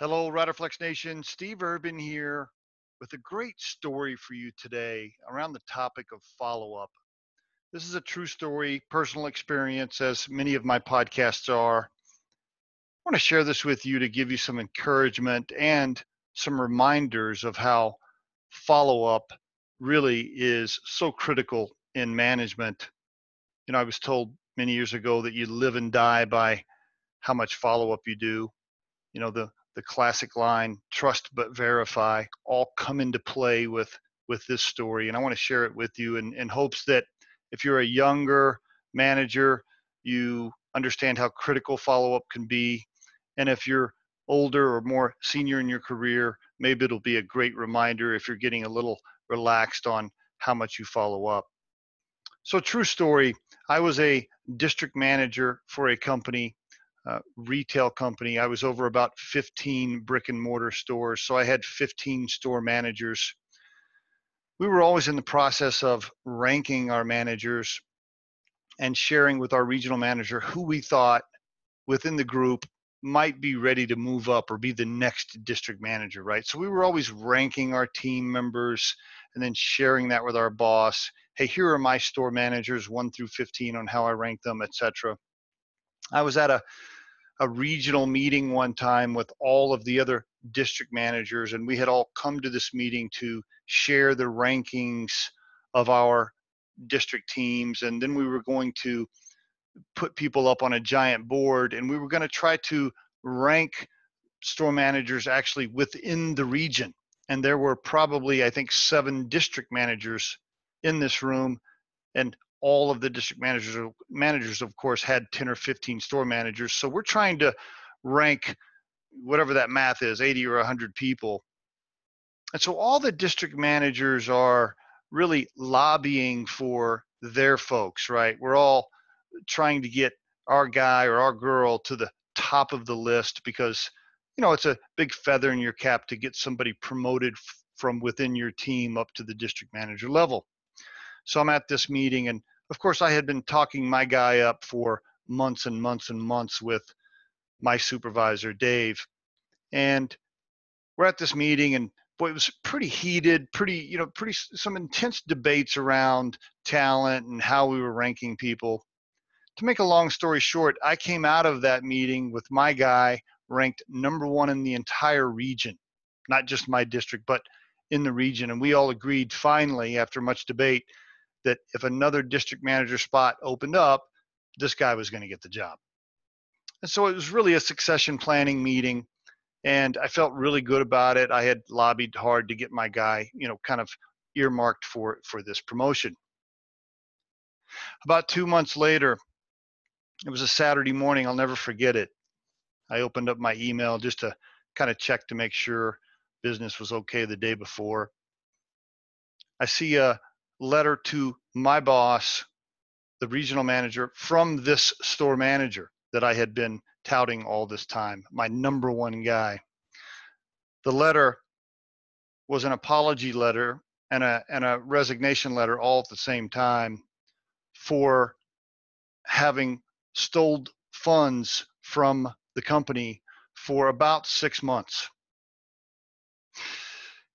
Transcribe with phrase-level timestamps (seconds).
[0.00, 1.22] Hello, Riderflex Nation.
[1.22, 2.48] Steve Urban here
[3.00, 6.90] with a great story for you today around the topic of follow up.
[7.72, 11.82] This is a true story, personal experience, as many of my podcasts are.
[11.84, 16.02] I want to share this with you to give you some encouragement and
[16.32, 17.94] some reminders of how
[18.50, 19.30] follow up
[19.78, 22.90] really is so critical in management.
[23.68, 26.64] You know, I was told many years ago that you live and die by
[27.20, 28.48] how much follow up you do.
[29.12, 33.96] You know, the the classic line trust but verify all come into play with
[34.28, 37.04] with this story and i want to share it with you in, in hopes that
[37.52, 38.58] if you're a younger
[38.94, 39.62] manager
[40.02, 42.84] you understand how critical follow-up can be
[43.36, 43.92] and if you're
[44.28, 48.36] older or more senior in your career maybe it'll be a great reminder if you're
[48.36, 51.44] getting a little relaxed on how much you follow up.
[52.42, 53.34] So true story
[53.68, 56.54] i was a district manager for a company
[57.06, 58.38] uh, retail company.
[58.38, 63.34] I was over about 15 brick and mortar stores, so I had 15 store managers.
[64.58, 67.80] We were always in the process of ranking our managers
[68.78, 71.22] and sharing with our regional manager who we thought
[71.86, 72.64] within the group
[73.02, 76.46] might be ready to move up or be the next district manager, right?
[76.46, 78.96] So we were always ranking our team members
[79.34, 81.10] and then sharing that with our boss.
[81.36, 85.18] Hey, here are my store managers, one through 15, on how I rank them, etc.
[86.12, 86.62] I was at a
[87.40, 91.88] a regional meeting one time with all of the other district managers, and we had
[91.88, 95.12] all come to this meeting to share the rankings
[95.74, 96.32] of our
[96.86, 97.82] district teams.
[97.82, 99.08] And then we were going to
[99.96, 103.88] put people up on a giant board, and we were going to try to rank
[104.42, 106.94] store managers actually within the region.
[107.28, 110.38] And there were probably, I think, seven district managers
[110.82, 111.58] in this room.
[112.14, 116.72] And all of the district managers managers of course had 10 or 15 store managers.
[116.72, 117.52] So we're trying to
[118.04, 118.56] rank
[119.22, 121.44] whatever that math is 80 or 100 people.
[122.54, 124.74] And so all the district managers are
[125.10, 128.34] really lobbying for their folks right?
[128.40, 128.88] We're all
[129.46, 130.14] trying to get
[130.46, 133.90] our guy or our girl to the top of the list because
[134.38, 137.34] you know it's a big feather in your cap to get somebody promoted
[137.76, 140.46] from within your team up to the district manager level.
[141.26, 142.40] So i'm at this meeting and
[142.74, 146.60] of course, I had been talking my guy up for months and months and months
[146.60, 146.82] with
[147.60, 148.98] my supervisor, Dave.
[149.70, 150.14] And
[150.96, 154.76] we're at this meeting, and boy, it was pretty heated, pretty, you know, pretty some
[154.76, 158.84] intense debates around talent and how we were ranking people.
[159.58, 163.22] To make a long story short, I came out of that meeting with my guy
[163.48, 165.78] ranked number one in the entire region,
[166.28, 167.42] not just my district, but
[167.92, 168.50] in the region.
[168.50, 170.82] And we all agreed finally, after much debate,
[171.44, 174.04] that if another district manager spot opened up,
[174.58, 175.78] this guy was going to get the job.
[176.82, 179.06] And so it was really a succession planning meeting
[179.64, 181.30] and I felt really good about it.
[181.30, 183.88] I had lobbied hard to get my guy, you know, kind of
[184.36, 186.14] earmarked for for this promotion.
[188.04, 189.16] About 2 months later,
[190.26, 192.10] it was a Saturday morning, I'll never forget it.
[192.90, 194.34] I opened up my email just to
[194.76, 195.98] kind of check to make sure
[196.42, 198.10] business was okay the day before.
[199.60, 200.20] I see a
[200.60, 202.44] letter to my boss,
[203.20, 208.24] the regional manager, from this store manager that I had been touting all this time,
[208.30, 209.60] my number one guy.
[210.84, 211.38] The letter
[212.48, 217.02] was an apology letter and a and a resignation letter all at the same time
[217.74, 218.36] for
[219.26, 219.80] having
[220.12, 223.22] stole funds from the company
[223.54, 225.08] for about six months.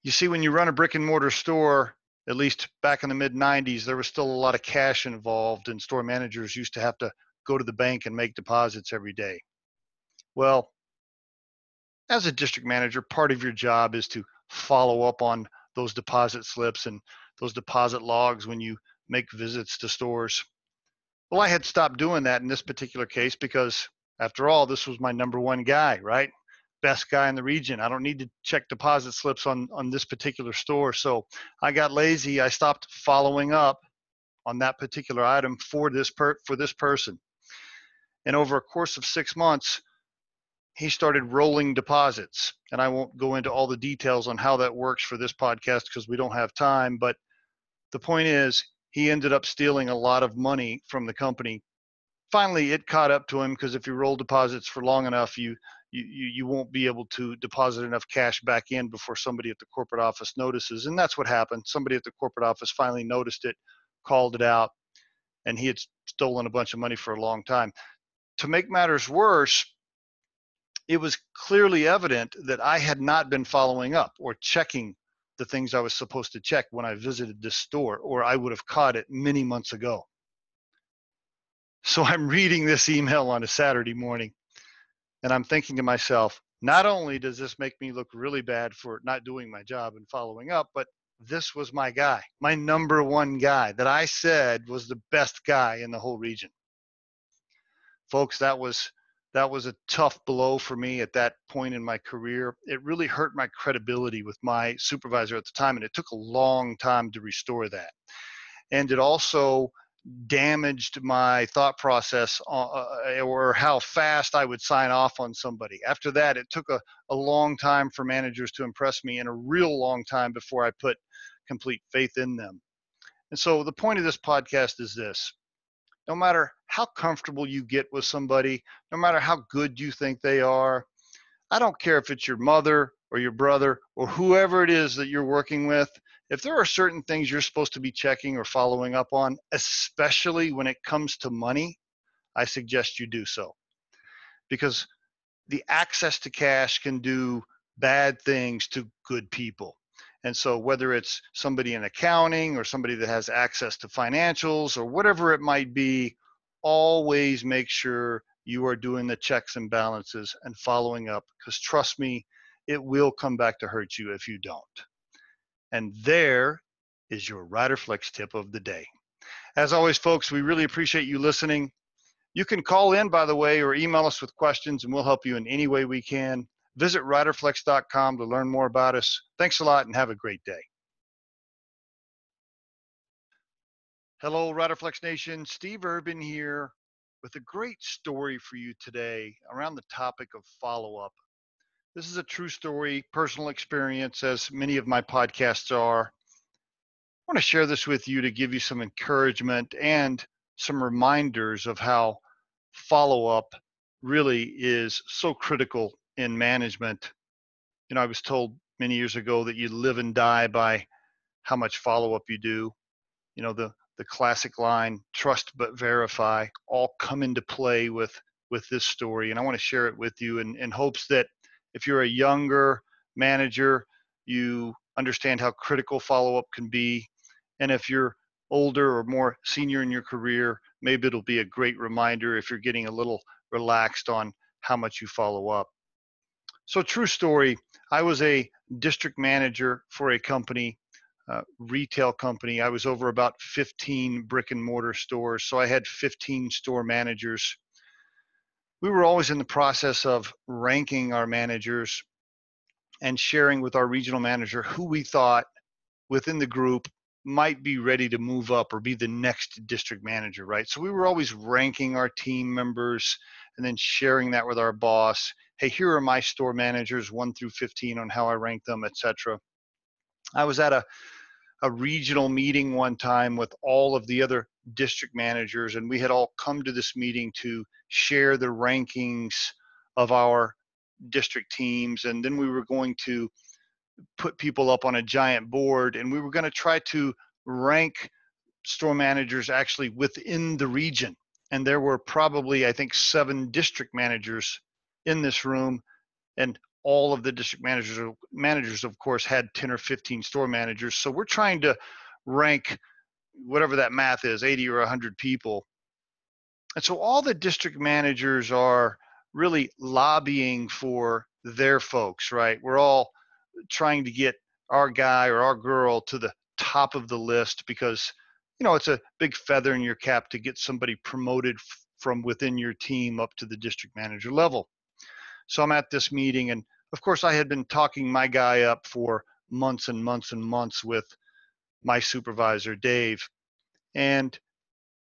[0.03, 1.95] You see, when you run a brick and mortar store,
[2.29, 5.67] at least back in the mid 90s, there was still a lot of cash involved,
[5.67, 7.11] and store managers used to have to
[7.45, 9.41] go to the bank and make deposits every day.
[10.35, 10.71] Well,
[12.07, 16.45] as a district manager, part of your job is to follow up on those deposit
[16.45, 17.01] slips and
[17.39, 18.77] those deposit logs when you
[19.09, 20.43] make visits to stores.
[21.31, 23.87] Well, I had stopped doing that in this particular case because,
[24.19, 26.29] after all, this was my number one guy, right?
[26.81, 27.79] Best guy in the region.
[27.79, 30.93] I don't need to check deposit slips on on this particular store.
[30.93, 31.25] So
[31.61, 32.41] I got lazy.
[32.41, 33.79] I stopped following up
[34.45, 37.19] on that particular item for this per for this person.
[38.25, 39.81] And over a course of six months,
[40.75, 42.53] he started rolling deposits.
[42.71, 45.85] And I won't go into all the details on how that works for this podcast
[45.85, 46.97] because we don't have time.
[46.97, 47.15] But
[47.91, 51.61] the point is, he ended up stealing a lot of money from the company.
[52.31, 55.55] Finally, it caught up to him because if you roll deposits for long enough, you
[55.91, 59.65] you, you, won't be able to deposit enough cash back in before somebody at the
[59.73, 60.85] corporate office notices.
[60.85, 61.63] And that's what happened.
[61.65, 63.55] Somebody at the corporate office finally noticed it,
[64.05, 64.69] called it out,
[65.45, 67.71] and he had stolen a bunch of money for a long time.
[68.39, 69.65] To make matters worse,
[70.87, 74.95] it was clearly evident that I had not been following up or checking
[75.37, 78.51] the things I was supposed to check when I visited this store, or I would
[78.51, 80.03] have caught it many months ago.
[81.83, 84.33] So I'm reading this email on a Saturday morning,
[85.23, 89.01] and I'm thinking to myself, not only does this make me look really bad for
[89.03, 90.87] not doing my job and following up, but
[91.19, 95.77] this was my guy, my number one guy that I said was the best guy
[95.77, 96.49] in the whole region.
[98.09, 98.91] Folks, that was
[99.33, 102.55] that was a tough blow for me at that point in my career.
[102.65, 106.15] It really hurt my credibility with my supervisor at the time, and it took a
[106.15, 107.91] long time to restore that.
[108.71, 109.71] And it also
[110.27, 115.79] damaged my thought process uh, uh, or how fast I would sign off on somebody.
[115.87, 116.79] After that, it took a,
[117.09, 120.71] a long time for managers to impress me and a real long time before I
[120.79, 120.97] put
[121.47, 122.61] complete faith in them.
[123.31, 125.33] And so the point of this podcast is this
[126.07, 130.41] no matter how comfortable you get with somebody, no matter how good you think they
[130.41, 130.85] are,
[131.51, 135.07] I don't care if it's your mother or your brother or whoever it is that
[135.07, 135.89] you're working with,
[136.29, 140.51] if there are certain things you're supposed to be checking or following up on, especially
[140.51, 141.79] when it comes to money,
[142.35, 143.55] I suggest you do so.
[144.49, 144.87] Because
[145.47, 147.43] the access to cash can do
[147.77, 149.75] bad things to good people.
[150.23, 154.85] And so, whether it's somebody in accounting or somebody that has access to financials or
[154.85, 156.17] whatever it might be,
[156.61, 161.99] always make sure you are doing the checks and balances and following up because trust
[161.99, 162.25] me,
[162.67, 164.63] it will come back to hurt you if you don't.
[165.71, 166.61] And there
[167.09, 168.85] is your RiderFlex tip of the day.
[169.55, 171.71] As always, folks, we really appreciate you listening.
[172.33, 175.25] You can call in, by the way, or email us with questions, and we'll help
[175.25, 176.47] you in any way we can.
[176.77, 179.19] Visit riderflex.com to learn more about us.
[179.37, 180.61] Thanks a lot and have a great day.
[184.21, 185.45] Hello, Riderflex Nation.
[185.45, 186.71] Steve Urban here
[187.23, 191.13] with a great story for you today around the topic of follow up.
[191.99, 196.05] This is a true story, personal experience, as many of my podcasts are.
[196.05, 200.25] I want to share this with you to give you some encouragement and
[200.55, 202.19] some reminders of how
[202.71, 203.53] follow up
[204.01, 207.11] really is so critical in management.
[207.89, 210.87] You know, I was told many years ago that you live and die by
[211.43, 212.71] how much follow up you do.
[213.35, 218.17] You know, the the classic line, trust but verify, all come into play with
[218.51, 219.31] with this story.
[219.31, 221.27] And I want to share it with you in, in hopes that
[221.79, 222.81] if you're a younger
[223.15, 223.85] manager,
[224.25, 227.07] you understand how critical follow up can be.
[227.61, 228.17] And if you're
[228.51, 232.59] older or more senior in your career, maybe it'll be a great reminder if you're
[232.59, 233.21] getting a little
[233.53, 235.67] relaxed on how much you follow up.
[236.65, 237.57] So, true story
[237.93, 238.49] I was a
[238.79, 240.77] district manager for a company,
[241.31, 242.59] uh, retail company.
[242.59, 245.45] I was over about 15 brick and mortar stores.
[245.45, 247.57] So, I had 15 store managers.
[248.81, 252.03] We were always in the process of ranking our managers
[253.01, 255.45] and sharing with our regional manager who we thought
[256.09, 256.87] within the group
[257.25, 260.67] might be ready to move up or be the next district manager, right?
[260.67, 263.17] So we were always ranking our team members
[263.57, 265.33] and then sharing that with our boss.
[265.57, 269.39] Hey, here are my store managers, one through 15, on how I rank them, etc.
[270.33, 270.83] I was at a
[271.61, 276.11] a regional meeting one time with all of the other district managers, and we had
[276.11, 279.33] all come to this meeting to share the rankings
[279.97, 280.55] of our
[281.09, 283.29] district teams, and then we were going to
[284.17, 287.13] put people up on a giant board, and we were going to try to
[287.45, 288.09] rank
[288.65, 291.15] store managers actually within the region.
[291.51, 294.59] And there were probably i think seven district managers
[295.05, 295.81] in this room
[296.37, 297.99] and all of the district managers
[298.31, 300.95] managers of course had 10 or 15 store managers.
[300.95, 301.75] So we're trying to
[302.25, 302.77] rank
[303.45, 305.65] whatever that math is 80 or 100 people
[306.75, 308.97] and so all the district managers are
[309.33, 313.11] really lobbying for their folks right we're all
[313.69, 314.35] trying to get
[314.69, 318.11] our guy or our girl to the top of the list because
[318.59, 322.21] you know, it's a big feather in your cap to get somebody promoted f- from
[322.21, 324.67] within your team up to the district manager level.
[325.47, 328.85] So I'm at this meeting, and of course, I had been talking my guy up
[328.85, 331.05] for months and months and months with
[331.83, 333.27] my supervisor, Dave.
[333.95, 334.37] And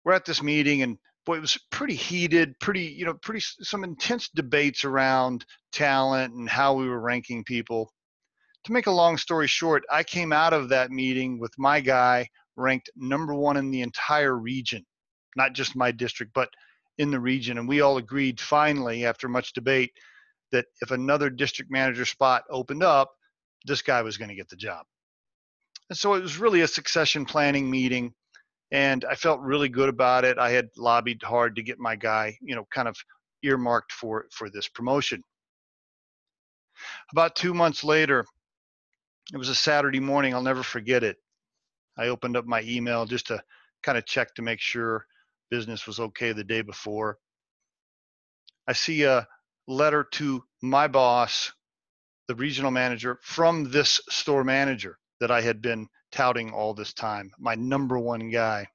[0.05, 3.85] we're at this meeting, and boy, it was pretty heated, pretty, you know, pretty some
[3.85, 7.93] intense debates around talent and how we were ranking people.
[8.65, 12.29] To make a long story short, I came out of that meeting with my guy
[12.57, 14.85] ranked number one in the entire region,
[15.37, 16.49] not just my district, but
[16.99, 17.59] in the region.
[17.59, 19.93] And we all agreed finally, after much debate,
[20.53, 23.11] that if another district manager spot opened up,
[23.67, 24.87] this guy was going to get the job.
[25.91, 28.15] And so it was really a succession planning meeting.
[28.75, 30.37] And I felt really good about it.
[30.37, 32.97] I had lobbied hard to get my guy, you know, kind of
[33.45, 35.23] earmarked for for this promotion.
[37.13, 38.25] About two months later,
[39.33, 40.35] it was a Saturday morning.
[40.35, 41.19] I'll never forget it.
[41.97, 43.41] I opened up my email just to
[43.85, 45.07] kind of check to make sure
[45.53, 47.19] business was okay the day before.
[48.67, 49.29] I see a
[49.69, 51.53] letter to my boss,
[52.27, 57.33] the regional manager, from this store manager that I had been touting all this time,
[57.39, 58.67] my number one guy.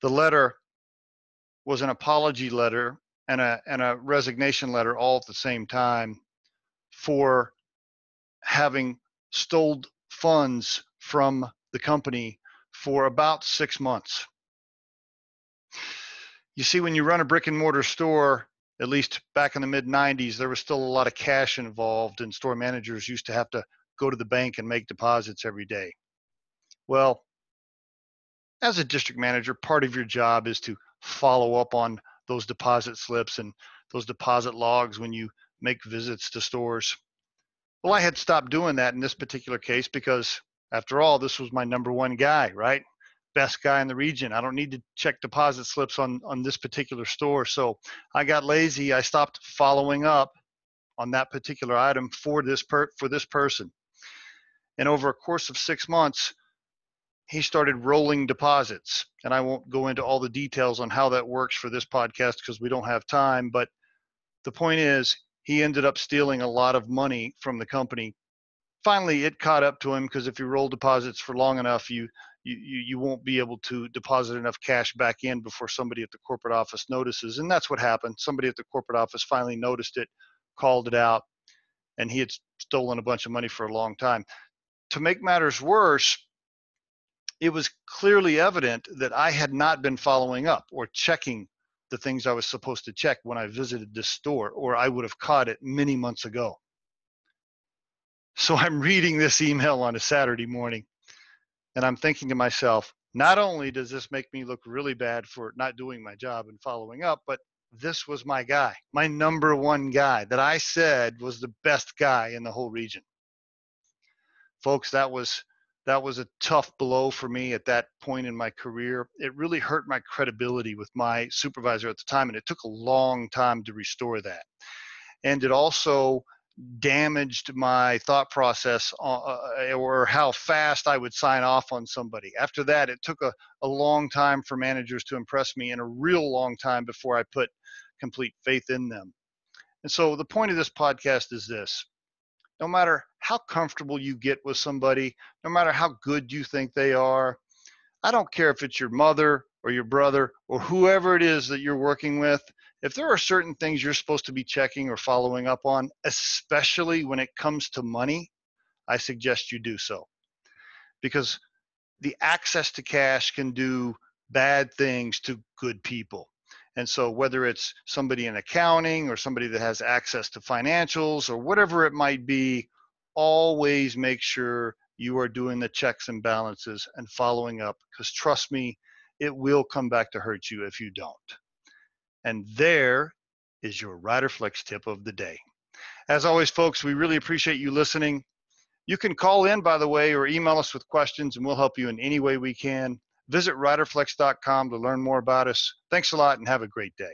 [0.00, 0.56] The letter
[1.66, 6.18] was an apology letter and a and a resignation letter all at the same time
[6.92, 7.52] for
[8.42, 8.98] having
[9.32, 12.40] stole funds from the company
[12.72, 14.26] for about six months.
[16.56, 18.46] You see, when you run a brick and mortar store,
[18.80, 22.20] at least back in the mid 90s, there was still a lot of cash involved,
[22.20, 23.62] and store managers used to have to
[23.98, 25.92] go to the bank and make deposits every day.
[26.86, 27.22] Well,
[28.62, 32.96] as a district manager, part of your job is to follow up on those deposit
[32.96, 33.52] slips and
[33.92, 35.28] those deposit logs when you
[35.60, 36.96] make visits to stores.
[37.82, 40.40] Well, I had stopped doing that in this particular case because,
[40.72, 42.82] after all, this was my number one guy, right?
[43.34, 44.32] Best guy in the region.
[44.32, 47.44] I don't need to check deposit slips on on this particular store.
[47.44, 47.78] So
[48.14, 48.92] I got lazy.
[48.92, 50.32] I stopped following up
[50.96, 53.70] on that particular item for this per for this person.
[54.78, 56.32] And over a course of six months,
[57.28, 59.06] he started rolling deposits.
[59.24, 62.36] And I won't go into all the details on how that works for this podcast
[62.38, 63.50] because we don't have time.
[63.50, 63.68] But
[64.44, 68.14] the point is, he ended up stealing a lot of money from the company.
[68.82, 72.08] Finally, it caught up to him because if you roll deposits for long enough, you,
[72.44, 76.18] you you won't be able to deposit enough cash back in before somebody at the
[76.26, 77.38] corporate office notices.
[77.38, 78.16] And that's what happened.
[78.18, 80.08] Somebody at the corporate office finally noticed it,
[80.58, 81.22] called it out,
[81.96, 84.24] and he had stolen a bunch of money for a long time.
[84.90, 86.18] To make matters worse,
[87.44, 91.46] it was clearly evident that I had not been following up or checking
[91.90, 95.04] the things I was supposed to check when I visited this store, or I would
[95.04, 96.58] have caught it many months ago.
[98.34, 100.86] So I'm reading this email on a Saturday morning,
[101.76, 105.52] and I'm thinking to myself, not only does this make me look really bad for
[105.54, 107.40] not doing my job and following up, but
[107.72, 112.28] this was my guy, my number one guy that I said was the best guy
[112.28, 113.02] in the whole region.
[114.62, 115.44] Folks, that was
[115.86, 119.08] that was a tough blow for me at that point in my career.
[119.18, 122.68] It really hurt my credibility with my supervisor at the time, and it took a
[122.68, 124.44] long time to restore that.
[125.24, 126.24] And it also
[126.78, 132.32] damaged my thought process uh, uh, or how fast I would sign off on somebody.
[132.38, 135.84] After that, it took a, a long time for managers to impress me and a
[135.84, 137.50] real long time before I put
[138.00, 139.12] complete faith in them.
[139.82, 141.84] And so the point of this podcast is this
[142.64, 146.94] no matter how comfortable you get with somebody, no matter how good you think they
[146.94, 147.38] are,
[148.02, 151.60] I don't care if it's your mother or your brother or whoever it is that
[151.60, 152.40] you're working with.
[152.82, 157.04] If there are certain things you're supposed to be checking or following up on, especially
[157.04, 158.30] when it comes to money,
[158.88, 160.06] I suggest you do so.
[161.02, 161.38] Because
[162.00, 163.94] the access to cash can do
[164.30, 166.30] bad things to good people.
[166.76, 171.38] And so, whether it's somebody in accounting or somebody that has access to financials or
[171.38, 172.68] whatever it might be,
[173.14, 178.52] always make sure you are doing the checks and balances and following up because trust
[178.52, 178.76] me,
[179.20, 181.14] it will come back to hurt you if you don't.
[182.24, 183.14] And there
[183.62, 185.38] is your Riderflex tip of the day.
[186.08, 188.24] As always, folks, we really appreciate you listening.
[188.86, 191.78] You can call in, by the way, or email us with questions, and we'll help
[191.78, 193.00] you in any way we can.
[193.28, 195.72] Visit riderflex.com to learn more about us.
[195.90, 197.12] Thanks a lot and have a great day.